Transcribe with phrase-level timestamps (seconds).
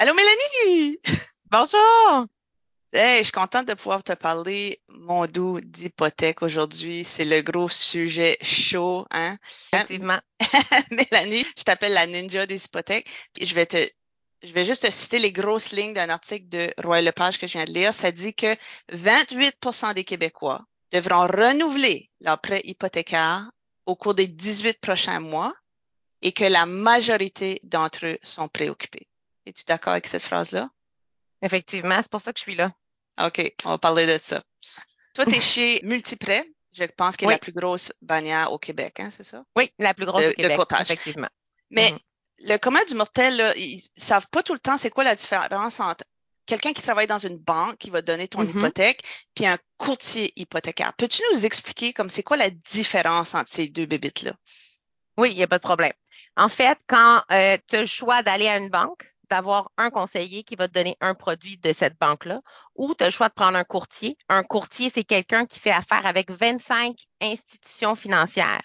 [0.00, 0.96] Allô Mélanie!
[1.50, 2.26] Bonjour!
[2.92, 7.02] Hey, je suis contente de pouvoir te parler, mon doux, d'hypothèque aujourd'hui.
[7.02, 9.36] C'est le gros sujet chaud, hein?
[9.72, 10.20] Effectivement.
[10.92, 13.10] Mélanie, je t'appelle la ninja des hypothèques.
[13.34, 13.90] Puis je vais te,
[14.44, 17.54] je vais juste te citer les grosses lignes d'un article de Roy Lepage que je
[17.54, 17.92] viens de lire.
[17.92, 18.54] Ça dit que
[18.92, 23.50] 28% des Québécois devront renouveler leur prêt hypothécaire
[23.84, 25.52] au cours des 18 prochains mois
[26.22, 29.07] et que la majorité d'entre eux sont préoccupés.
[29.48, 30.68] Es-tu d'accord avec cette phrase-là?
[31.40, 32.72] Effectivement, c'est pour ça que je suis là.
[33.20, 34.42] OK, on va parler de ça.
[35.14, 39.00] Toi, tu es chez Multiprêt, je pense qu'il est la plus grosse bannière au Québec,
[39.00, 39.42] hein, c'est ça?
[39.56, 41.28] Oui, la plus grosse au Québec, effectivement.
[41.70, 42.48] Mais mm-hmm.
[42.50, 45.80] le commun du mortel, là, ils savent pas tout le temps c'est quoi la différence
[45.80, 46.04] entre
[46.46, 48.58] quelqu'un qui travaille dans une banque qui va donner ton mm-hmm.
[48.58, 49.02] hypothèque,
[49.34, 50.92] puis un courtier hypothécaire.
[50.92, 54.34] Peux-tu nous expliquer comme c'est quoi la différence entre ces deux bébites-là?
[55.16, 55.92] Oui, il n'y a pas de problème.
[56.36, 60.44] En fait, quand euh, tu as le choix d'aller à une banque, d'avoir un conseiller
[60.44, 62.40] qui va te donner un produit de cette banque-là,
[62.74, 64.16] ou tu as le choix de prendre un courtier.
[64.28, 68.62] Un courtier, c'est quelqu'un qui fait affaire avec 25 institutions financières.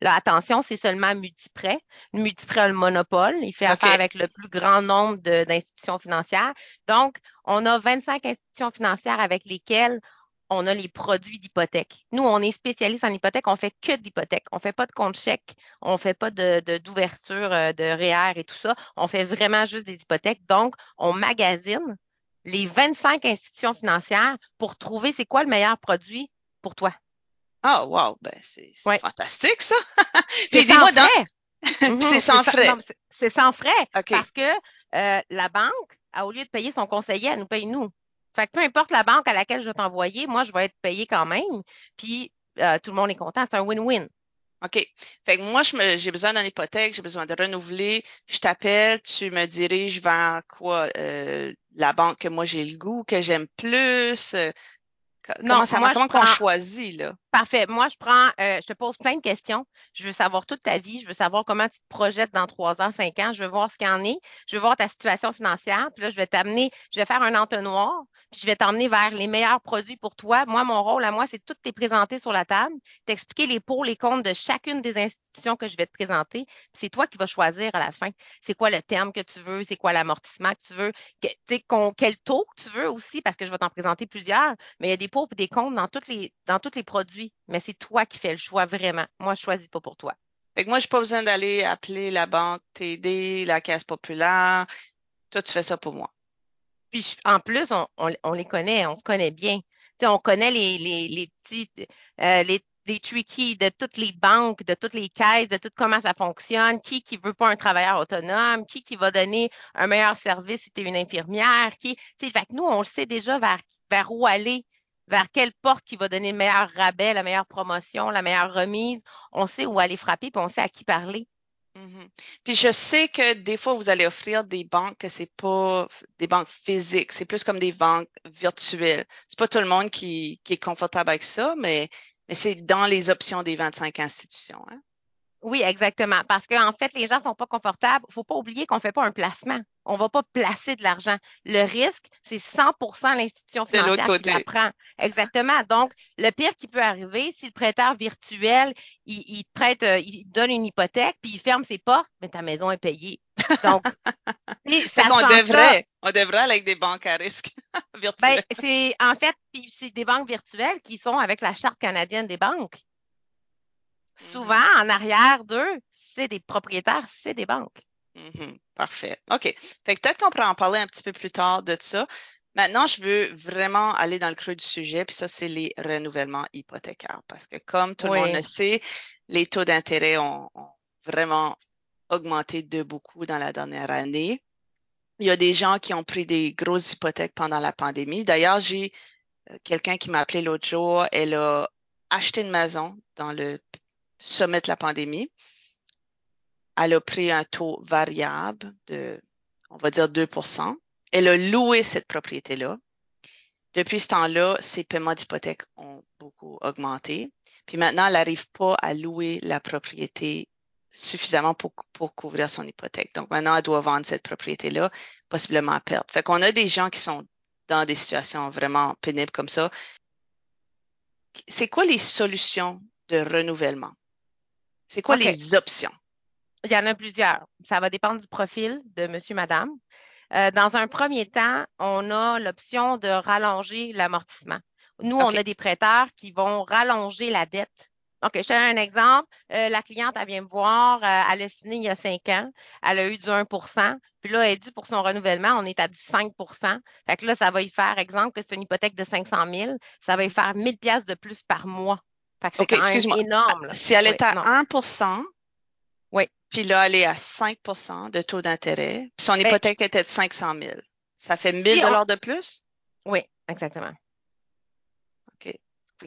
[0.00, 1.80] Là, attention, c'est seulement Multiprêt.
[2.12, 3.36] Multiprêt a le monopole.
[3.42, 6.54] Il fait affaire avec le plus grand nombre d'institutions financières.
[6.86, 10.00] Donc, on a 25 institutions financières avec lesquelles
[10.50, 12.06] on a les produits d'hypothèque.
[12.12, 14.46] Nous, on est spécialiste en hypothèque, on fait que d'hypothèque.
[14.52, 18.44] On fait pas de compte chèque, on fait pas de, d'ouverture de, de REER et
[18.44, 18.74] tout ça.
[18.96, 20.46] On fait vraiment juste des hypothèques.
[20.48, 21.96] Donc, on magasine
[22.44, 26.30] les 25 institutions financières pour trouver c'est quoi le meilleur produit
[26.62, 26.94] pour toi.
[27.62, 29.74] Ah, oh, wow, ben c'est, fantastique ça.
[30.50, 30.90] Puis dis-moi
[31.82, 32.70] mhm, c'est sans frais.
[33.10, 34.48] C'est sans frais parce que
[34.94, 37.90] euh, la banque, au lieu de payer son conseiller, elle nous paye nous.
[38.38, 40.76] Fait que peu importe la banque à laquelle je vais t'envoyer, moi, je vais être
[40.80, 41.42] payé quand même.
[41.96, 43.44] Puis euh, tout le monde est content.
[43.50, 44.06] C'est un win-win.
[44.64, 44.86] OK.
[45.24, 48.04] Fait que moi, j'ai besoin d'une hypothèque, j'ai besoin de renouveler.
[48.28, 50.86] Je t'appelle, tu me diriges vers quoi?
[50.96, 54.34] Euh, la banque que moi j'ai le goût, que j'aime plus.
[54.34, 54.52] Euh,
[55.40, 57.14] comment ça moi, comment qu'on choisit, là?
[57.30, 57.66] Parfait.
[57.68, 59.66] Moi, je prends, je te pose plein de questions.
[59.92, 61.00] Je veux savoir toute ta vie.
[61.00, 63.32] Je veux savoir comment tu te projettes dans trois ans, cinq ans.
[63.32, 64.18] Je veux voir ce qu'il en est.
[64.46, 65.90] Je veux voir ta situation financière.
[65.94, 67.92] Puis là, je vais t'amener, je vais faire un entonnoir
[68.34, 70.44] je vais t'emmener vers les meilleurs produits pour toi.
[70.46, 72.74] Moi, mon rôle à moi, c'est de tout te présenter sur la table,
[73.06, 76.46] t'expliquer les pour, les comptes de chacune des institutions que je vais te présenter.
[76.74, 78.10] C'est toi qui vas choisir à la fin.
[78.42, 80.92] C'est quoi le terme que tu veux, c'est quoi l'amortissement que tu veux,
[81.96, 84.54] quel taux que tu veux aussi, parce que je vais t'en présenter plusieurs.
[84.80, 86.82] Mais il y a des pour et des comptes dans tous les, dans tous les
[86.82, 87.27] produits.
[87.48, 89.06] Mais c'est toi qui fais le choix vraiment.
[89.18, 90.14] Moi, je choisis pas pour toi.
[90.54, 94.66] Fait que moi, j'ai pas besoin d'aller appeler la banque TD, la caisse populaire.
[95.30, 96.10] Toi, tu fais ça pour moi.
[96.90, 97.86] Puis en plus, on,
[98.22, 99.60] on, les connaît, on se connaît bien.
[100.02, 101.70] on connaît les, les, les petits,
[102.20, 106.00] euh, les, les tricky de toutes les banques, de toutes les caisses, de tout comment
[106.00, 110.16] ça fonctionne, qui qui veut pas un travailleur autonome, qui qui va donner un meilleur
[110.16, 113.60] service si tu es une infirmière, qui, fait que nous, on le sait déjà vers,
[113.90, 114.64] vers où aller,
[115.08, 119.02] vers quelle porte qui va donner le meilleur rabais, la meilleure promotion, la meilleure remise.
[119.32, 121.26] On sait où aller frapper, puis on sait à qui parler.
[121.74, 122.08] Mhm.
[122.44, 125.86] Puis je sais que des fois, vous allez offrir des banques que c'est pas
[126.18, 129.04] des banques physiques, c'est plus comme des banques virtuelles.
[129.28, 131.88] C'est pas tout le monde qui, qui est confortable avec ça, mais,
[132.28, 134.62] mais c'est dans les options des 25 institutions.
[134.70, 134.80] Hein?
[135.42, 136.22] Oui, exactement.
[136.26, 138.04] Parce qu'en fait, les gens sont pas confortables.
[138.08, 139.60] Il faut pas oublier qu'on fait pas un placement.
[139.88, 141.16] On va pas placer de l'argent.
[141.44, 144.70] Le risque, c'est 100% l'institution financière qui la prend.
[144.98, 145.60] Exactement.
[145.68, 148.74] Donc, le pire qui peut arriver, si le prêteur virtuel,
[149.06, 152.70] il, prête, euh, il donne une hypothèque, puis il ferme ses portes, mais ta maison
[152.70, 153.18] est payée.
[153.64, 153.82] Donc,
[154.88, 157.50] ça on devrait, on devrait aller avec des banques à risque
[157.96, 158.42] virtuelles.
[158.50, 159.34] Ben, c'est en fait,
[159.68, 162.82] c'est des banques virtuelles qui sont avec la charte canadienne des banques
[164.32, 164.82] souvent, mm-hmm.
[164.82, 167.87] en arrière d'eux, c'est des propriétaires, c'est des banques.
[168.18, 168.58] Mm-hmm.
[168.74, 169.18] Parfait.
[169.30, 169.54] OK.
[169.84, 172.06] Fait que peut-être qu'on pourra en parler un petit peu plus tard de ça.
[172.54, 176.46] Maintenant, je veux vraiment aller dans le creux du sujet, puis ça, c'est les renouvellements
[176.52, 177.22] hypothécaires.
[177.28, 178.80] Parce que comme tout le monde le sait,
[179.28, 180.50] les taux d'intérêt ont,
[181.04, 181.56] vraiment
[182.10, 184.42] augmenté de beaucoup dans la dernière année.
[185.18, 188.24] Il y a des gens qui ont pris des grosses hypothèques pendant la pandémie.
[188.24, 188.92] D'ailleurs, j'ai
[189.50, 191.06] euh, quelqu'un qui m'a appelé l'autre jour.
[191.12, 191.68] Elle a
[192.10, 193.58] acheté une maison dans le
[194.18, 195.30] sommet de la pandémie.
[196.80, 199.20] Elle a pris un taux variable de,
[199.70, 200.76] on va dire 2%
[201.12, 202.78] Elle a loué cette propriété-là.
[203.74, 207.30] Depuis ce temps-là, ses paiements d'hypothèque ont beaucoup augmenté.
[207.66, 210.48] Puis maintenant, elle n'arrive pas à louer la propriété
[210.90, 213.14] suffisamment pour, pour couvrir son hypothèque.
[213.14, 214.90] Donc maintenant, elle doit vendre cette propriété-là,
[215.28, 216.06] possiblement à perdre.
[216.10, 217.26] Fait qu'on a des gens qui sont
[217.68, 219.70] dans des situations vraiment pénibles comme ça.
[221.46, 223.92] C'est quoi les solutions de renouvellement?
[224.86, 225.92] C'est quoi les options?
[226.64, 227.46] Il y en a plusieurs.
[227.64, 229.70] Ça va dépendre du profil de monsieur, madame.
[230.34, 234.58] Euh, dans un premier temps, on a l'option de rallonger l'amortissement.
[235.00, 237.90] Nous, on a des prêteurs qui vont rallonger la dette.
[238.24, 239.28] OK, je te donne un exemple.
[239.52, 242.28] Euh, la cliente, elle vient me voir, euh, elle a signé il y a cinq
[242.28, 242.50] ans,
[242.82, 245.78] elle a eu du 1% puis là, elle est due pour son renouvellement, on est
[245.78, 248.94] à du 5% Fait que là, ça va y faire, exemple, que c'est une hypothèque
[248.94, 252.00] de 500 000, ça va y faire 1000 pièces de plus par mois.
[252.42, 253.68] Fait que c'est quand même énorme.
[253.70, 255.24] Si elle est à 1 oui.
[256.50, 260.08] Puis là, elle est à 5% de taux d'intérêt, puis son ben hypothèque était de
[260.08, 260.72] 500 000,
[261.16, 262.64] ça fait 1000 dollars de plus?
[263.04, 263.92] Oui, exactement.
[265.32, 265.54] OK.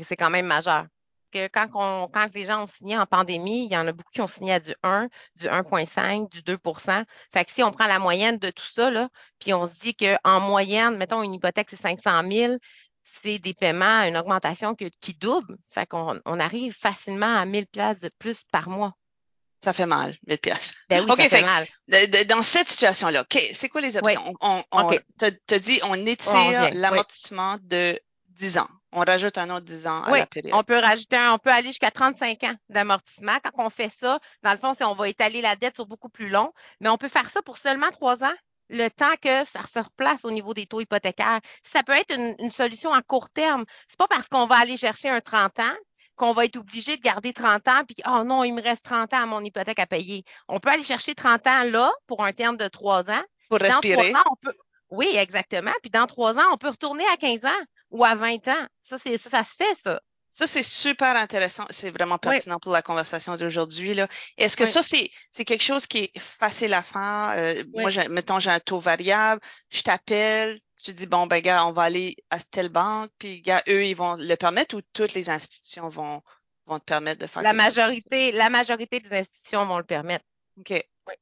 [0.01, 0.85] C'est quand même majeur
[1.31, 4.11] que quand, on, quand les gens ont signé en pandémie, il y en a beaucoup
[4.11, 7.88] qui ont signé à du 1, du 1,5, du 2% Fait que si on prend
[7.88, 9.09] la moyenne de tout ça, là,
[9.39, 12.57] puis on se dit qu'en moyenne, mettons une hypothèque, c'est 500 000,
[13.01, 15.57] c'est des paiements, une augmentation qui double.
[15.69, 18.93] Fait qu'on on arrive facilement à 1000 places de plus par mois.
[19.63, 20.73] Ça fait mal, 1000 pièces.
[20.89, 21.67] Ben oui, ça fait, mal.
[22.27, 24.33] dans cette situation-là, c'est quoi les options?
[24.41, 27.99] On, on te, dit, on étire l'amortissement de
[28.29, 28.67] 10 ans.
[28.93, 30.53] On rajoute un autre 10 ans à la période.
[30.53, 33.37] On peut rajouter un, on peut aller jusqu'à 35 ans d'amortissement.
[33.43, 36.09] Quand on fait ça, dans le fond, c'est on va étaler la dette sur beaucoup
[36.09, 38.33] plus long, mais on peut faire ça pour seulement trois ans,
[38.69, 41.39] le temps que ça se replace au niveau des taux hypothécaires.
[41.63, 43.65] Ça peut être une, solution à court terme.
[43.87, 45.75] C'est pas parce qu'on va aller chercher un 30 ans
[46.21, 49.12] qu'on va être obligé de garder 30 ans, puis oh non, il me reste 30
[49.15, 50.23] ans à mon hypothèque à payer.
[50.47, 53.23] On peut aller chercher 30 ans là pour un terme de trois ans.
[53.50, 54.13] Pour respirer.
[54.91, 55.71] Oui, exactement.
[55.81, 58.68] Puis dans trois ans, on peut retourner à 15 ans ou à 20 ans.
[58.83, 60.00] Ça, c'est, ça, ça se fait, ça.
[60.29, 61.65] Ça, c'est super intéressant.
[61.71, 63.95] C'est vraiment pertinent pour la conversation d'aujourd'hui.
[63.95, 64.07] Là.
[64.38, 67.33] Est-ce que ça, c'est, c'est quelque chose qui est facile à faire?
[67.35, 69.41] Euh, moi, mettons, j'ai un taux variable,
[69.71, 73.63] je t'appelle, tu dis, bon, ben, gars, on va aller à telle banque, puis, gars,
[73.67, 76.21] eux, ils vont le permettre ou toutes les institutions vont,
[76.65, 80.25] vont te permettre de faire la majorité, La majorité des institutions vont le permettre.
[80.59, 80.71] OK.
[81.07, 81.13] Oui.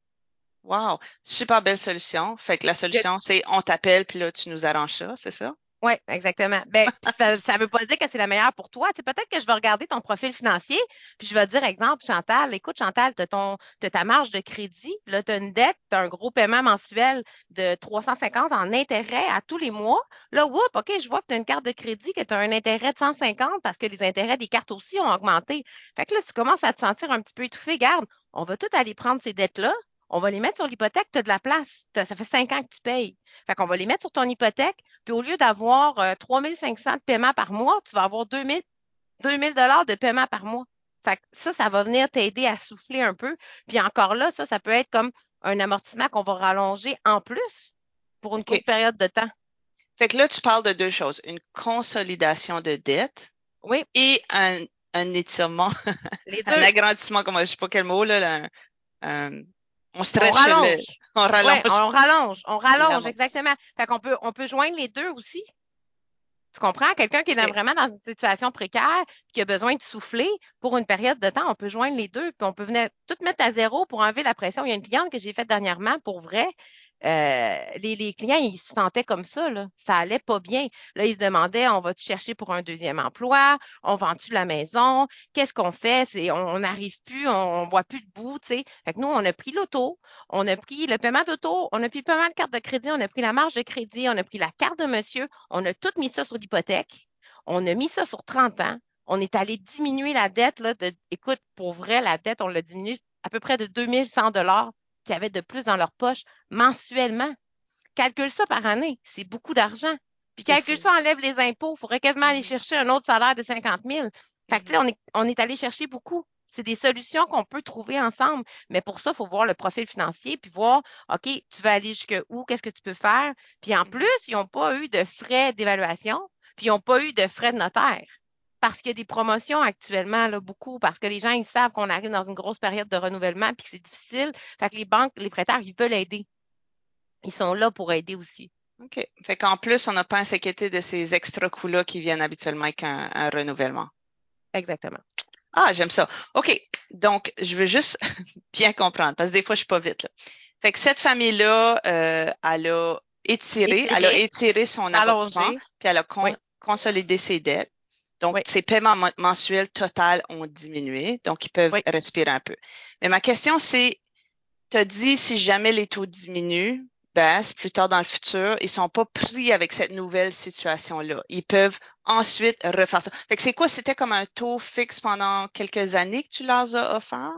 [0.63, 1.00] Wow.
[1.23, 2.38] Super belle solution.
[2.38, 5.53] Fait que la solution, c'est on t'appelle, puis là, tu nous arranges ça, c'est ça?
[5.81, 6.62] Oui, exactement.
[6.68, 8.90] Ben, ça ne veut pas dire que c'est la meilleure pour toi.
[8.94, 10.80] Peut-être que je vais regarder ton profil financier,
[11.18, 15.24] puis je vais dire, exemple, Chantal, écoute, Chantal, tu as, ta marge de crédit, là,
[15.24, 19.40] tu as une dette, tu as un gros paiement mensuel de 350 en intérêt à
[19.42, 20.02] tous les mois.
[20.34, 22.38] Là, whoop, OK, je vois que tu as une carte de crédit, que tu as
[22.40, 25.64] un intérêt de 150 parce que les intérêts des cartes aussi ont augmenté.
[25.96, 27.78] Fait que là, tu commences à te sentir un petit peu étouffé.
[27.78, 29.74] Garde, on va tout aller prendre ces dettes-là,
[30.09, 31.85] on va les mettre sur l'hypothèque, tu as de la place.
[31.94, 33.15] Ça fait cinq ans que tu payes.
[33.45, 36.94] Fait qu'on va les mettre sur ton hypothèque, puis au lieu d'avoir 3 euh, 500
[36.94, 38.61] de paiement par mois, tu vas avoir 2 000,
[39.53, 40.65] dollars de paiement par mois.
[41.06, 43.38] Fait que ça, ça va venir t'aider à souffler un peu.
[43.67, 45.11] Puis encore là, ça, ça peut être comme
[45.41, 47.75] un amortissement qu'on va rallonger en plus
[48.21, 49.29] pour une courte période de temps.
[49.97, 51.21] Fait que là, tu parles de deux choses.
[51.25, 53.33] Une consolidation de dette
[53.63, 53.83] oui.
[53.94, 55.69] et un, étirement,
[56.45, 58.47] un agrandissement, comme je sais pas quel mot, là,
[59.01, 59.41] un,
[59.95, 60.86] on stretch on rallonge.
[61.15, 61.62] on rallonge.
[61.65, 63.53] on rallonge, on rallonge, exactement.
[63.77, 65.44] Fait qu'on peut, on peut joindre les deux aussi.
[66.53, 66.94] Tu comprends?
[66.95, 69.03] Quelqu'un qui est vraiment dans une situation précaire,
[69.33, 72.31] qui a besoin de souffler pour une période de temps, on peut joindre les deux,
[72.31, 74.65] puis on peut venir tout mettre à zéro pour enlever la pression.
[74.65, 76.47] Il y a une cliente que j'ai faite dernièrement, pour vrai,
[77.06, 79.68] euh, les, clients, ils se sentaient comme ça, là.
[79.78, 80.68] Ça allait pas bien.
[80.96, 83.57] Là, ils se demandaient, on va-tu chercher pour un deuxième emploi?
[83.84, 85.07] On vend-tu la maison?
[85.34, 86.07] Qu'est-ce qu'on fait?
[86.31, 88.63] On n'arrive plus, on, ne voit plus de bout, tu sais.
[88.86, 90.00] Fait que nous, on a pris l'auto,
[90.30, 92.90] on a pris le paiement d'auto, on a pris pas mal de cartes de crédit,
[92.92, 95.66] on a pris la marge de crédit, on a pris la carte de monsieur, on
[95.66, 97.07] a tout mis ça sur l'hypothèque,
[97.45, 100.92] on a mis ça sur 30 ans, on est allé diminuer la dette, là, de,
[101.12, 104.71] écoute, pour vrai, la dette, on l'a diminué à peu près de 2100 dollars
[105.09, 107.33] qui avaient de plus dans leur poche mensuellement.
[107.95, 109.95] Calcule ça par année, c'est beaucoup d'argent.
[110.35, 111.73] Puis calcule ça, enlève les impôts.
[111.75, 112.47] Il faudrait quasiment aller mm-hmm.
[112.47, 114.07] chercher un autre salaire de 50 000.
[114.51, 116.25] Fait que, on est, on est allé chercher beaucoup.
[116.47, 118.44] C'est des solutions qu'on peut trouver ensemble.
[118.69, 121.89] Mais pour ça, il faut voir le profil financier, puis voir, OK, tu vas aller
[121.95, 123.33] jusque où, qu'est-ce que tu peux faire?
[123.61, 123.89] Puis en mm-hmm.
[123.89, 126.19] plus, ils n'ont pas eu de frais d'évaluation,
[126.56, 128.06] puis ils n'ont pas eu de frais de notaire
[128.59, 131.71] parce qu'il y a des promotions actuellement, là, beaucoup, parce que les gens, ils savent
[131.71, 134.31] qu'on arrive dans une grosse période de renouvellement puis que c'est difficile.
[134.59, 136.25] Fait que les banques, les prêteurs, ils veulent aider.
[137.23, 138.51] Ils sont là pour aider aussi.
[138.83, 139.06] OK.
[139.25, 142.63] Fait qu'en plus, on n'a pas à s'inquiéter de ces extra coûts-là qui viennent habituellement
[142.63, 143.87] avec un, renouvellement.
[144.54, 144.99] Exactement.
[145.54, 146.07] Ah, j'aime ça.
[146.33, 146.61] OK.
[146.92, 147.97] Donc, je veux juste
[148.54, 150.04] bien comprendre, parce que des fois, je suis pas vite.
[150.04, 150.09] Là.
[150.61, 155.97] Fait que cette famille-là, euh, elle a étiré, elle a étiré son amortissement, puis elle
[155.97, 156.06] a
[156.59, 157.71] consolidé ses dettes.
[158.19, 162.56] Donc, ces paiements mensuels total ont diminué, donc ils peuvent respirer un peu.
[163.02, 163.99] Mais ma question, c'est,
[164.69, 166.81] tu as dit si jamais les taux diminuent,
[167.16, 171.23] baissent plus tard dans le futur, ils sont pas pris avec cette nouvelle situation-là.
[171.30, 173.11] Ils peuvent ensuite refaire ça.
[173.28, 173.68] Fait que c'est quoi?
[173.68, 177.33] C'était comme un taux fixe pendant quelques années que tu leur as offert?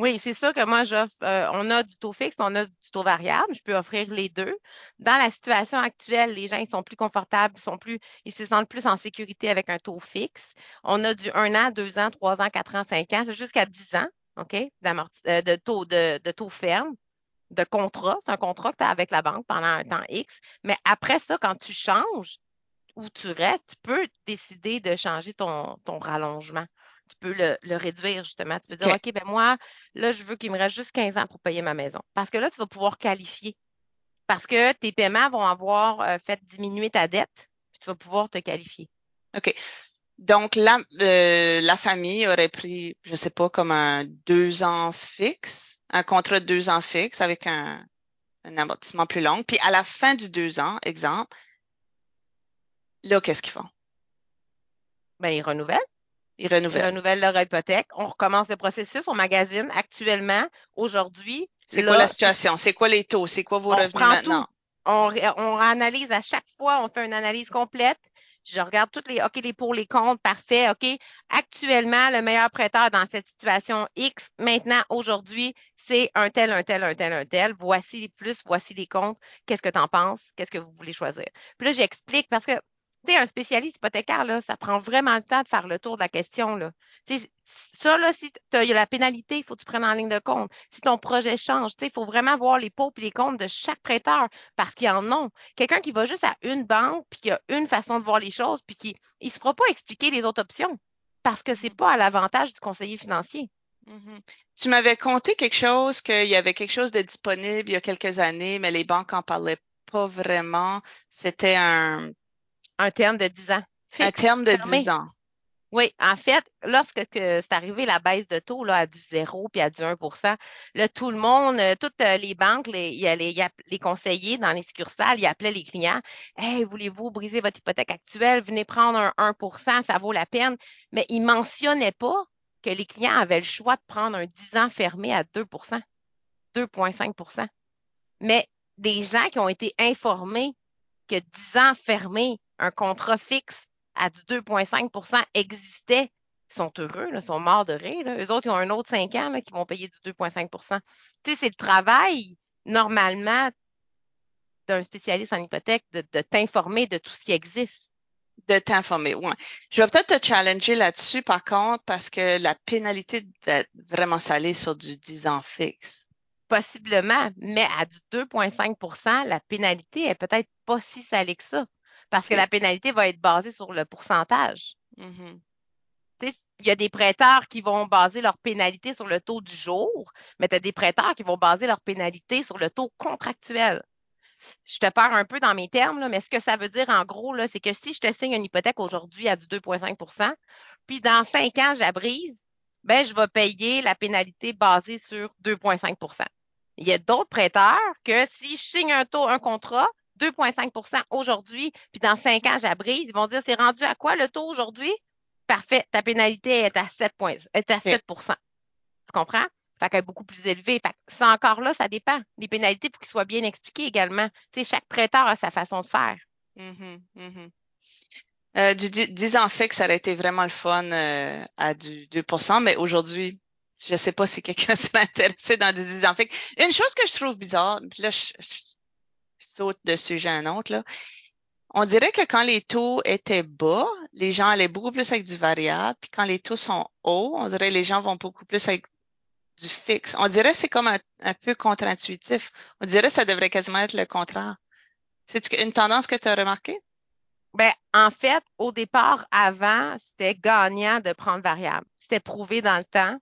[0.00, 2.90] Oui, c'est sûr que moi, j'offre, euh, on a du taux fixe, on a du
[2.90, 3.54] taux variable.
[3.54, 4.56] Je peux offrir les deux.
[4.98, 8.46] Dans la situation actuelle, les gens, ils sont plus confortables, ils sont plus, ils se
[8.46, 10.54] sentent plus en sécurité avec un taux fixe.
[10.84, 13.94] On a du 1 an, 2 ans, 3 ans, 4 ans, 5 ans, jusqu'à 10
[13.96, 16.94] ans, OK, euh, de taux, de, de taux ferme,
[17.50, 18.16] de contrat.
[18.24, 20.40] C'est un contrat que tu as avec la banque pendant un temps X.
[20.64, 22.38] Mais après ça, quand tu changes
[22.96, 26.66] ou tu restes, tu peux décider de changer ton, ton rallongement
[27.10, 28.58] tu peux le, réduire justement.
[28.60, 29.56] Tu peux dire, OK, ben moi,
[29.94, 32.00] là, je veux qu'il me reste juste 15 ans pour payer ma maison.
[32.14, 33.56] Parce que là, tu vas pouvoir qualifier.
[34.26, 38.28] Parce que tes paiements vont avoir euh, fait diminuer ta dette, puis tu vas pouvoir
[38.28, 38.88] te qualifier.
[39.36, 39.52] OK.
[40.18, 44.92] Donc, la, euh, la famille aurait pris, je ne sais pas, comme un deux ans
[44.92, 47.84] fixe, un contrat de deux ans fixe avec un,
[48.44, 49.42] un amortissement plus long.
[49.42, 51.36] Puis à la fin du deux ans, exemple,
[53.02, 53.68] là, qu'est-ce qu'ils font?
[55.20, 55.78] Ben, ils renouvellent.
[56.40, 57.20] Ils renouvellent.
[57.20, 57.88] leur hypothèque.
[57.94, 59.02] On recommence le processus.
[59.06, 60.44] On magazine actuellement,
[60.74, 61.48] aujourd'hui.
[61.66, 62.56] C'est quoi la situation?
[62.56, 63.26] C'est quoi les taux?
[63.26, 64.46] C'est quoi vos revenus maintenant?
[64.86, 67.98] On, on, analyse à chaque fois, on fait une analyse complète.
[68.44, 70.86] Je regarde toutes les, OK, les pour, les comptes, parfait, OK.
[71.28, 76.82] Actuellement, le meilleur prêteur dans cette situation X, maintenant, aujourd'hui, c'est un tel, un tel,
[76.82, 77.54] un tel, un tel.
[77.58, 79.18] Voici les plus, voici les comptes.
[79.44, 80.32] Qu'est-ce que tu en penses?
[80.34, 81.26] Qu'est-ce que vous voulez choisir?
[81.58, 82.58] Puis là, j'explique parce que
[83.06, 86.02] sais, un spécialiste hypothécaire, là, ça prend vraiment le temps de faire le tour de
[86.02, 86.56] la question.
[86.56, 86.70] Là.
[87.78, 90.18] ça, là, si tu as la pénalité, il faut que tu prennes en ligne de
[90.18, 90.50] compte.
[90.70, 93.80] Si ton projet change, il faut vraiment voir les pots et les comptes de chaque
[93.80, 95.28] prêteur parce qu'il y en a.
[95.56, 98.30] Quelqu'un qui va juste à une banque puis qui a une façon de voir les
[98.30, 100.78] choses puis qui ne se fera pas expliquer les autres options
[101.22, 103.50] parce que ce n'est pas à l'avantage du conseiller financier.
[103.86, 104.20] Mm-hmm.
[104.56, 107.80] Tu m'avais conté quelque chose, qu'il y avait quelque chose de disponible il y a
[107.80, 109.58] quelques années, mais les banques n'en parlaient
[109.90, 110.80] pas vraiment.
[111.08, 112.10] C'était un
[112.80, 113.62] un terme de 10 ans.
[113.98, 115.06] un terme de 10 ans.
[115.72, 119.60] Oui, en fait, lorsque c'est arrivé la baisse de taux là, à du 0 puis
[119.60, 120.36] à du 1%
[120.74, 124.62] là, tout le monde, euh, toutes euh, les banques, les, les, les conseillers dans les
[124.62, 126.00] succursales, ils appelaient les clients
[126.36, 128.42] Hey, voulez-vous briser votre hypothèque actuelle?
[128.42, 130.56] Venez prendre un 1% ça vaut la peine.
[130.90, 132.24] Mais ils ne mentionnaient pas
[132.62, 135.80] que les clients avaient le choix de prendre un 10 ans fermé à 2%
[136.56, 137.46] 2,5%
[138.20, 138.44] Mais
[138.76, 140.52] des gens qui ont été informés
[141.06, 146.12] que 10 ans fermés, un contrat fixe à du 2,5% existait,
[146.48, 148.04] sont heureux, ils sont morts de rire.
[148.06, 150.80] Eux autres, ils ont un autre 5 ans qui vont payer du 2,5%
[151.22, 152.36] Tu sais, c'est le travail,
[152.66, 153.50] normalement,
[154.68, 157.90] d'un spécialiste en hypothèque de, t'informer de tout ce qui existe.
[158.46, 159.30] De t'informer, oui.
[159.70, 164.54] Je vais peut-être te challenger là-dessus, par contre, parce que la pénalité est vraiment salée
[164.54, 166.06] sur du 10 ans fixe.
[166.48, 171.64] Possiblement, mais à du 2,5% la pénalité est peut-être pas si salée que ça
[172.10, 174.74] parce que la pénalité va être basée sur le pourcentage.
[174.98, 175.40] Mm-hmm.
[176.60, 180.12] Il y a des prêteurs qui vont baser leur pénalité sur le taux du jour,
[180.38, 183.82] mais tu as des prêteurs qui vont baser leur pénalité sur le tôt contractuel.
[184.64, 187.04] Je te perds un peu dans mes termes, mais ce que ça veut dire en
[187.04, 190.32] gros, c'est que si je te signe une hypothèque aujourd'hui à du 2,5%
[190.86, 192.36] puis dans cinq ans, j'abrise,
[192.84, 196.24] ben, je vais payer la pénalité basée sur 2,5%
[196.78, 199.88] Il y a d'autres prêteurs que si je signe un taux, un contrat,
[200.20, 204.28] 2,5% aujourd'hui, puis dans 5 ans, j'abrise, ils vont dire c'est rendu à quoi le
[204.28, 204.92] taux aujourd'hui?
[205.46, 207.12] Parfait, ta pénalité est à 7,
[207.54, 208.34] est à 7%
[209.06, 209.46] Tu comprends?
[209.80, 210.78] Fait qu'elle est beaucoup plus élevée.
[210.78, 212.20] Fait que ça encore là, ça dépend.
[212.36, 214.28] Les pénalités, il faut qu'ils soient bien expliquées également.
[214.52, 216.16] Tu sais, chaque prêteur a sa façon de faire.
[216.58, 217.50] Mm-hmm, mm-hmm.
[218.58, 222.08] Euh, du 10 ans fait que ça aurait été vraiment le fun euh, à du
[222.08, 223.38] 2% mais aujourd'hui,
[223.86, 226.28] je ne sais pas si quelqu'un serait intéressé dans du 10 ans fait.
[226.58, 228.32] Une chose que je trouve bizarre, puis là, je,
[229.60, 230.82] saute de sujet à un autre.
[231.74, 235.36] On dirait que quand les taux étaient bas, les gens allaient beaucoup plus avec du
[235.36, 235.98] variable.
[236.00, 238.86] Puis quand les taux sont hauts, on dirait que les gens vont beaucoup plus avec
[239.60, 240.16] du fixe.
[240.18, 242.50] On dirait que c'est comme un, peu contre-intuitif.
[242.80, 244.56] On dirait que ça devrait quasiment être le contraire.
[245.26, 246.80] C'est une tendance que tu as remarquée?
[247.52, 251.86] Ben, en fait, au départ, avant, c'était gagnant de prendre variable.
[251.98, 253.18] C'était prouvé dans le temps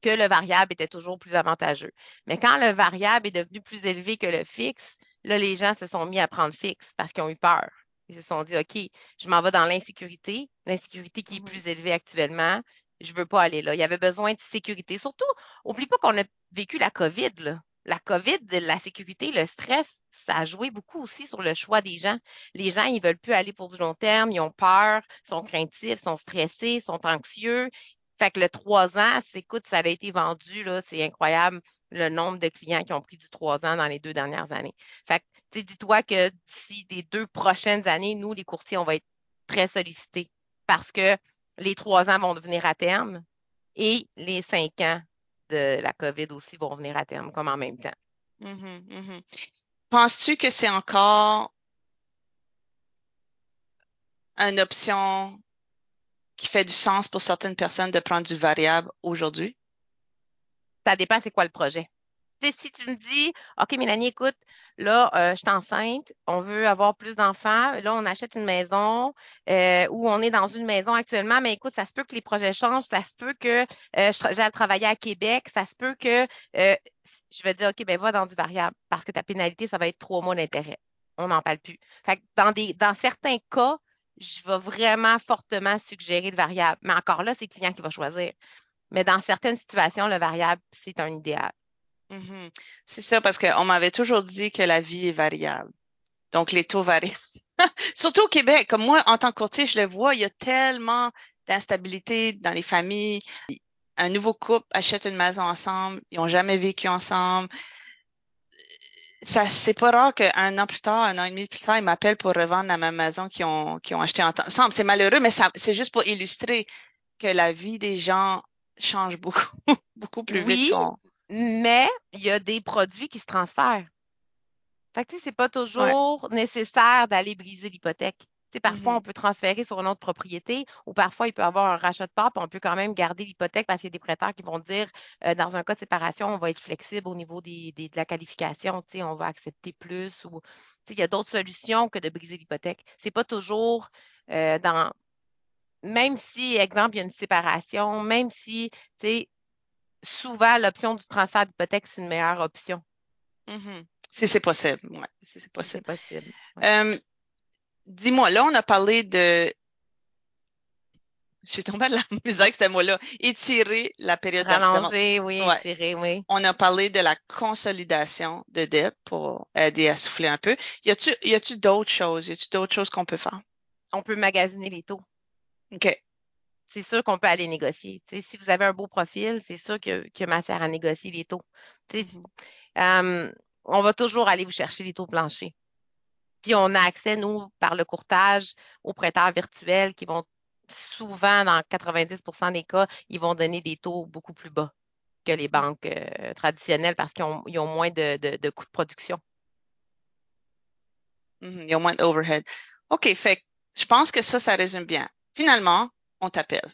[0.00, 1.92] que le variable était toujours plus avantageux.
[2.26, 5.86] Mais quand le variable est devenu plus élevé que le fixe, Là, les gens se
[5.86, 7.68] sont mis à prendre fixe parce qu'ils ont eu peur.
[8.08, 8.78] Ils se sont dit, OK,
[9.20, 12.62] je m'en vais dans l'insécurité, l'insécurité qui est plus élevée actuellement.
[13.00, 13.74] Je ne veux pas aller là.
[13.74, 14.98] Il y avait besoin de sécurité.
[14.98, 15.24] Surtout,
[15.64, 17.58] oublie pas qu'on a vécu la COVID.
[17.84, 21.96] La COVID, la sécurité, le stress, ça a joué beaucoup aussi sur le choix des
[21.96, 22.18] gens.
[22.54, 26.00] Les gens, ils veulent plus aller pour du long terme, ils ont peur, sont craintifs,
[26.00, 27.70] sont stressés, sont anxieux.
[28.18, 31.60] Fait que le 3 ans, écoute, ça a été vendu, là, c'est incroyable
[31.90, 34.74] le nombre de clients qui ont pris du 3 ans dans les deux dernières années.
[35.06, 39.06] Fait que, dis-toi que d'ici les deux prochaines années, nous, les courtiers, on va être
[39.46, 40.30] très sollicités
[40.66, 41.16] parce que
[41.58, 43.24] les trois ans vont devenir à terme
[43.74, 45.00] et les cinq ans
[45.48, 47.94] de la COVID aussi vont venir à terme, comme en même temps.
[48.40, 49.22] Mm-hmm, mm-hmm.
[49.90, 51.52] Penses-tu que c'est encore
[54.36, 55.40] une option
[56.36, 59.56] qui fait du sens pour certaines personnes de prendre du variable aujourd'hui?
[60.88, 61.86] Ça dépend c'est quoi le projet.
[62.40, 64.36] si tu me dis, OK, Mélanie, écoute,
[64.78, 69.12] là, euh, je suis enceinte, on veut avoir plus d'enfants, là, on achète une maison
[69.50, 72.22] euh, ou on est dans une maison actuellement, mais écoute, ça se peut que les
[72.22, 73.66] projets changent, ça se peut que
[73.98, 78.10] euh, j'aille travailler à Québec, ça se peut que je vais dire, OK, ben va
[78.10, 80.78] dans du variable parce que ta pénalité, ça va être trois mois d'intérêt.
[81.18, 81.78] On n'en parle plus.
[82.34, 83.76] Dans, dans certains cas,
[84.16, 86.78] je vais vraiment fortement suggérer le variable.
[86.80, 88.32] Mais encore là, c'est le client qui va choisir.
[88.90, 91.52] Mais dans certaines situations, le variable, c'est un idéal.
[92.10, 92.50] Mm-hmm.
[92.86, 95.70] C'est ça, parce qu'on m'avait toujours dit que la vie est variable.
[96.32, 97.14] Donc, les taux varient.
[97.94, 98.66] Surtout au Québec.
[98.68, 101.10] Comme moi, en tant que courtier, je le vois, il y a tellement
[101.46, 103.22] d'instabilité dans les familles.
[103.96, 106.00] Un nouveau couple achète une maison ensemble.
[106.10, 107.48] Ils n'ont jamais vécu ensemble
[109.20, 111.84] ça c'est pas rare qu'un an plus tard, un an et demi plus tard, ils
[111.84, 114.72] m'appellent pour revendre la même maison qu'ils ont, qu'ils ont acheté ensemble.
[114.72, 116.66] C'est malheureux, mais c'est juste pour illustrer
[117.18, 118.42] que la vie des gens
[118.78, 119.56] change beaucoup,
[119.96, 120.72] beaucoup plus vite.
[121.30, 123.86] mais il y a des produits qui se transfèrent.
[124.94, 128.26] Fait que, c'est pas toujours nécessaire d'aller briser l'hypothèque
[128.58, 129.02] parfois, on mm-hmm.
[129.02, 132.12] peut transférer sur une autre propriété ou parfois, il peut y avoir un rachat de
[132.12, 134.42] part, puis on peut quand même garder l'hypothèque parce qu'il y a des prêteurs qui
[134.42, 134.88] vont dire,
[135.26, 138.04] euh, dans un cas de séparation, on va être flexible au niveau des, de la
[138.04, 140.40] qualification, on va accepter plus ou
[140.88, 142.82] il y a d'autres solutions que de briser l'hypothèque.
[142.98, 143.90] Ce n'est pas toujours
[144.30, 144.90] euh, dans,
[145.82, 148.70] même si, exemple, il y a une séparation, même si,
[150.02, 152.82] souvent, l'option du transfert d'hypothèque, c'est une meilleure option.
[153.48, 153.84] Mm-hmm.
[154.10, 155.00] Si c'est possible, oui.
[155.22, 155.84] Si c'est possible.
[155.84, 156.32] possible.
[156.62, 156.96] Euh,
[157.86, 159.52] dis-moi, là, on a parlé de.
[161.44, 162.98] J'ai tombé à la misère avec ce mot-là.
[163.20, 166.22] Étirer la période Rallonger, oui, étirer, oui.
[166.28, 170.56] On a parlé de la consolidation de dette pour aider à souffler un peu.
[170.84, 172.28] Y a-tu, y a-tu d'autres choses?
[172.28, 173.40] Y a-tu d'autres choses qu'on peut faire?
[173.92, 175.00] On peut magasiner les taux.
[175.72, 176.02] OK.
[176.70, 178.02] C'est sûr qu'on peut aller négocier.
[178.10, 181.42] si vous avez un beau profil, c'est sûr que, que matière à négocier les taux.
[181.94, 183.32] Euh,
[183.64, 185.52] on va toujours aller vous chercher les taux planchers.
[186.42, 188.54] Puis on a accès, nous, par le courtage,
[188.84, 190.24] aux prêteurs virtuels qui vont
[190.68, 194.72] souvent, dans 90% des cas, ils vont donner des taux beaucoup plus bas
[195.24, 199.18] que les banques euh, traditionnelles parce qu'ils ont, moins de, coûts de production.
[201.42, 201.66] Mm-hmm.
[201.68, 202.44] ils ont moins d'overhead.
[202.90, 203.42] OK, fait
[203.76, 205.08] je pense que ça, ça résume bien.
[205.38, 205.88] Finalement,
[206.20, 206.68] on t'appelle.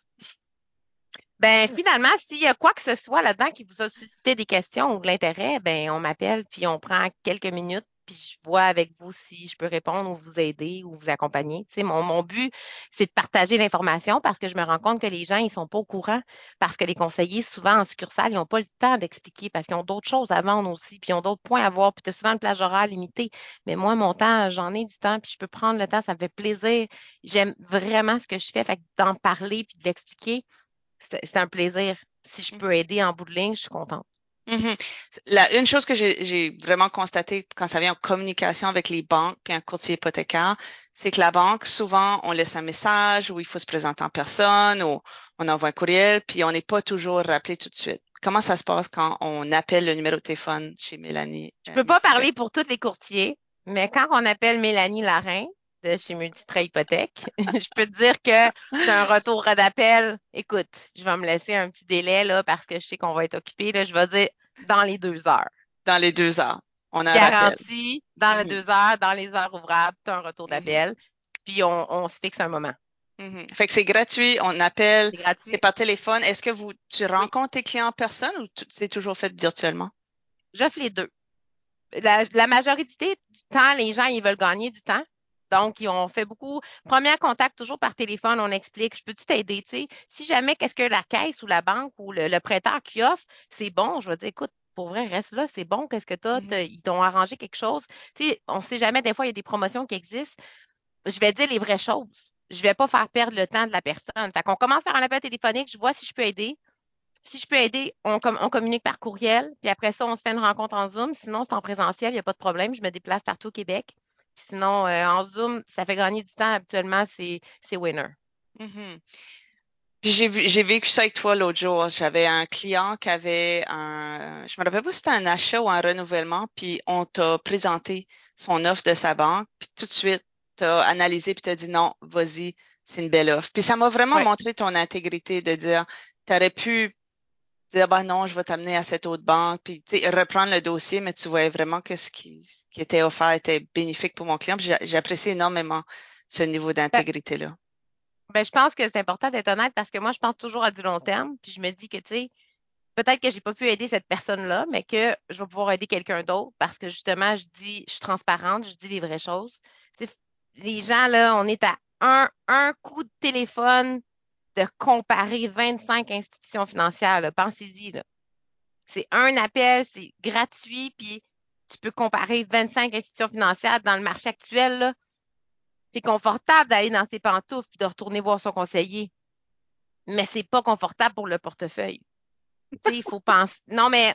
[1.39, 4.47] Ben, finalement, s'il y a quoi que ce soit là-dedans qui vous a suscité des
[4.47, 8.63] questions ou de l'intérêt, ben, on m'appelle puis on prend quelques minutes puis je vois
[8.63, 11.65] avec vous si je peux répondre ou vous aider ou vous accompagner.
[11.69, 12.53] Tu sais, mon, mon but,
[12.91, 15.67] c'est de partager l'information parce que je me rends compte que les gens, ils sont
[15.67, 16.21] pas au courant
[16.59, 19.77] parce que les conseillers, souvent en succursale, ils n'ont pas le temps d'expliquer parce qu'ils
[19.77, 22.11] ont d'autres choses à vendre aussi, puis ils ont d'autres points à voir, puis tu
[22.11, 23.31] as souvent une plage horaire limitée.
[23.67, 26.15] Mais moi, mon temps, j'en ai du temps, puis je peux prendre le temps, ça
[26.15, 26.87] me fait plaisir.
[27.23, 30.43] J'aime vraiment ce que je fais, fait d'en parler puis de l'expliquer,
[30.99, 31.97] c'est un plaisir.
[32.25, 32.59] Si je mmh.
[32.59, 34.07] peux aider en bout de ligne, je suis contente.
[34.47, 34.77] Mm-hmm.
[35.27, 39.39] La, une chose que j'ai vraiment constaté quand ça vient en communication avec les banques
[39.49, 40.57] et un courtier hypothécaire,
[40.93, 44.11] c'est que la banque, souvent, on laisse un message ou il faut se présenter en
[44.11, 45.01] personne ou
[45.39, 48.03] on envoie un courriel, puis on n'est pas toujours rappelé tout de suite.
[48.23, 51.53] Comment ça se passe quand on appelle le numéro de téléphone chez Mélanie?
[51.67, 55.47] Je peux pas parler pour tous les courtiers, mais quand on appelle Mélanie Larin,
[55.85, 57.27] de chez Multitrait Hypothèque.
[57.39, 60.19] je peux te dire que c'est un retour d'appel.
[60.33, 63.25] Écoute, je vais me laisser un petit délai là parce que je sais qu'on va
[63.25, 63.73] être occupé.
[63.73, 64.29] Là, je vais dire
[64.67, 65.49] dans les deux heures.
[65.85, 66.61] Dans les deux heures.
[66.93, 68.51] On a Garanti, dans les mhm.
[68.51, 70.51] deux heures, dans les heures ouvrables, tu as un retour mhm.
[70.51, 70.95] d'appel.
[71.45, 72.73] Puis on, se fixe un moment.
[73.19, 73.47] Mhm.
[73.53, 75.13] Fait que c'est gratuit, on appelle,
[75.45, 76.23] c'est par téléphone.
[76.23, 79.91] Est-ce que vous tu rencontres tes clients en personne ou c'est toujours fait virtuellement?
[80.55, 81.11] J'offre les deux.
[82.01, 85.05] La, la, majorité du temps, les gens, ils veulent gagner du temps.
[85.55, 86.61] Donc, ont fait beaucoup.
[86.85, 89.65] Premier contact, toujours par téléphone, on explique, je peux-tu t'aider?
[90.09, 93.71] Si jamais, qu'est-ce que la caisse ou la banque ou le, prêteur qui offre, c'est
[93.71, 96.41] bon, je vais dire, écoute, pour vrai, reste là, c'est bon, qu'est-ce que tu as?
[96.41, 96.67] Mm-hmm.
[96.69, 97.85] Ils t'ont arrangé quelque chose.
[98.17, 100.43] sais, on ne sait jamais, des fois, il y a des promotions qui existent.
[101.07, 102.33] Je vais dire les vraies choses.
[102.51, 104.33] Je ne vais pas faire perdre le temps de la personne.
[104.35, 106.59] Fait qu'on commence à faire un appel téléphonique, je vois si je peux aider.
[107.23, 110.33] Si je peux aider, on, on, communique par courriel, puis après ça, on se fait
[110.33, 111.15] une rencontre en Zoom.
[111.15, 112.75] Sinon, c'est en présentiel, il n'y a pas de problème.
[112.75, 113.95] Je me déplace partout au Québec.
[114.35, 116.53] Sinon, euh, en Zoom, ça fait gagner du temps.
[116.53, 117.41] Habituellement, c'est
[117.77, 118.09] winner.
[118.59, 118.99] Mm-hmm.
[120.05, 121.89] J'ai vécu ça avec toi l'autre jour.
[121.89, 125.71] J'avais un client qui avait un, je me rappelle pas si c'était un achat ou
[125.71, 130.23] un renouvellement, puis on t'a présenté son offre de sa banque, puis tout de suite,
[130.57, 133.49] tu as analysé puis tu as dit non, vas-y, c'est une belle offre.
[133.53, 135.87] Puis ça m'a vraiment montré ton intégrité de dire,
[136.27, 136.95] tu aurais pu
[137.71, 141.13] dire, bah non, je vais t'amener à cette autre banque, puis reprendre le dossier, mais
[141.13, 144.57] tu voyais vraiment que ce qui, qui était offert était bénéfique pour mon client.
[144.59, 145.83] J'apprécie énormément
[146.29, 147.57] ce niveau d'intégrité-là.
[148.33, 150.71] Ben, je pense que c'est important d'être honnête parce que moi, je pense toujours à
[150.71, 152.31] du long terme, puis je me dis que, tu sais,
[152.95, 156.23] peut-être que j'ai pas pu aider cette personne-là, mais que je vais pouvoir aider quelqu'un
[156.23, 159.61] d'autre parce que justement, je dis, je suis transparente, je dis les vraies choses.
[160.57, 164.01] les gens, là, on est à un, un coup de téléphone
[164.57, 167.33] de comparer 25 institutions financières.
[167.35, 168.01] Pensez-y.
[168.87, 171.23] C'est un appel, c'est gratuit, puis
[171.69, 174.95] tu peux comparer 25 institutions financières dans le marché actuel.
[175.91, 179.11] C'est confortable d'aller dans ses pantoufles puis de retourner voir son conseiller.
[180.07, 182.03] Mais c'est pas confortable pour le portefeuille.
[182.93, 183.61] il faut penser.
[183.69, 184.15] Non, mais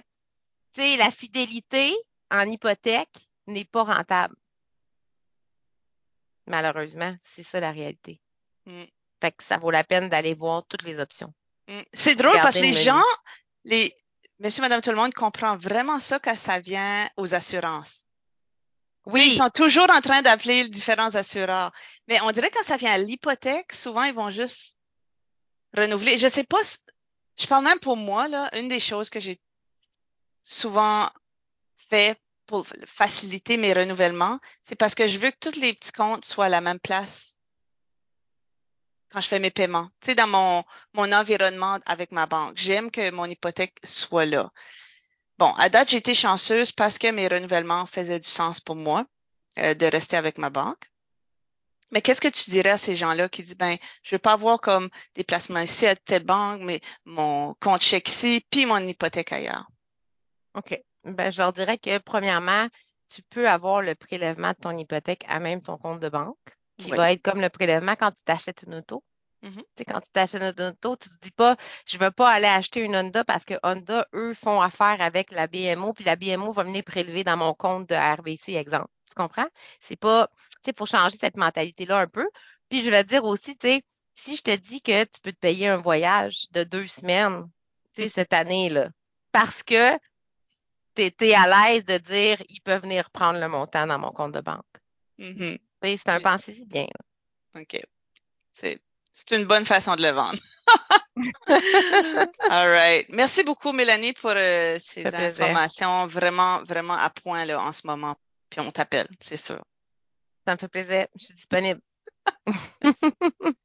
[0.78, 1.96] la fidélité
[2.30, 4.36] en hypothèque n'est pas rentable.
[6.46, 8.20] Malheureusement, c'est ça la réalité.
[8.66, 8.84] Mm.
[9.22, 11.34] Fait que ça vaut la peine d'aller voir toutes les options.
[11.68, 11.82] Mm.
[11.94, 13.04] C'est drôle parce que les gens,
[13.66, 13.94] les
[14.40, 18.06] monsieur, madame, tout le monde comprend vraiment ça quand ça vient aux assurances.
[19.06, 19.28] Oui.
[19.28, 21.72] Ils sont toujours en train d'appeler les différents assureurs.
[22.08, 24.78] Mais on dirait que quand ça vient à l'hypothèque, souvent, ils vont juste
[25.76, 26.18] renouveler.
[26.18, 26.60] Je sais pas,
[27.38, 29.40] je parle même pour moi, là, une des choses que j'ai
[30.44, 31.10] souvent
[31.90, 36.26] fait pour faciliter mes renouvellements, c'est parce que je veux que tous les petits comptes
[36.26, 37.39] soient à la même place
[39.12, 42.58] quand je fais mes paiements, tu sais, dans mon, mon environnement avec ma banque.
[42.58, 44.52] J'aime que mon hypothèque soit là.
[45.38, 49.06] Bon, à date, j'ai été chanceuse parce que mes renouvellements faisaient du sens pour moi
[49.58, 50.92] euh, de rester avec ma banque.
[51.92, 54.60] Mais qu'est-ce que tu dirais à ces gens-là qui disent, ben, je veux pas avoir
[54.60, 59.34] comme des placements ici à telle banque, mais mon compte chèque ici, puis mon hypothèque
[59.34, 59.68] ailleurs?
[60.54, 60.80] OK.
[61.04, 62.68] Ben, je leur dirais que, premièrement,
[63.10, 66.92] tu peux avoir le prélèvement de ton hypothèque à même ton compte de banque qui
[66.92, 69.04] va être comme le prélèvement quand tu t'achètes une auto.
[69.44, 69.84] Mm-hmm.
[69.88, 72.48] Quand tu t'achètes une auto, tu ne te dis pas, je ne veux pas aller
[72.48, 76.52] acheter une Honda parce que Honda, eux, font affaire avec la BMO, puis la BMO
[76.52, 78.90] va venir prélever dans mon compte de RBC, exemple.
[79.08, 79.48] Tu comprends?
[79.82, 82.28] C'est pas, tu sais, il faut changer cette mentalité-là un peu.
[82.70, 85.32] Puis je vais te dire aussi, tu sais, si je te dis que tu peux
[85.32, 87.50] te payer un voyage de deux semaines,
[87.96, 88.90] tu sais, cette année-là,
[89.32, 89.98] parce que
[90.96, 94.34] tu es, à l'aise de dire, ils peuvent venir prendre le montant dans mon compte
[94.34, 94.66] de banque.
[95.18, 95.60] Mm-hmm.
[95.84, 96.88] Oui, c'est un pensée bien.
[97.56, 97.80] OK.
[98.54, 100.40] C'est une bonne façon de le vendre.
[102.50, 103.08] All right.
[103.10, 108.16] Merci beaucoup, Mélanie, pour euh, ces informations vraiment, vraiment à point là, en ce moment.
[108.50, 109.62] Puis on t'appelle, c'est sûr.
[110.46, 111.08] Ça me fait plaisir.
[111.16, 111.82] Je suis disponible.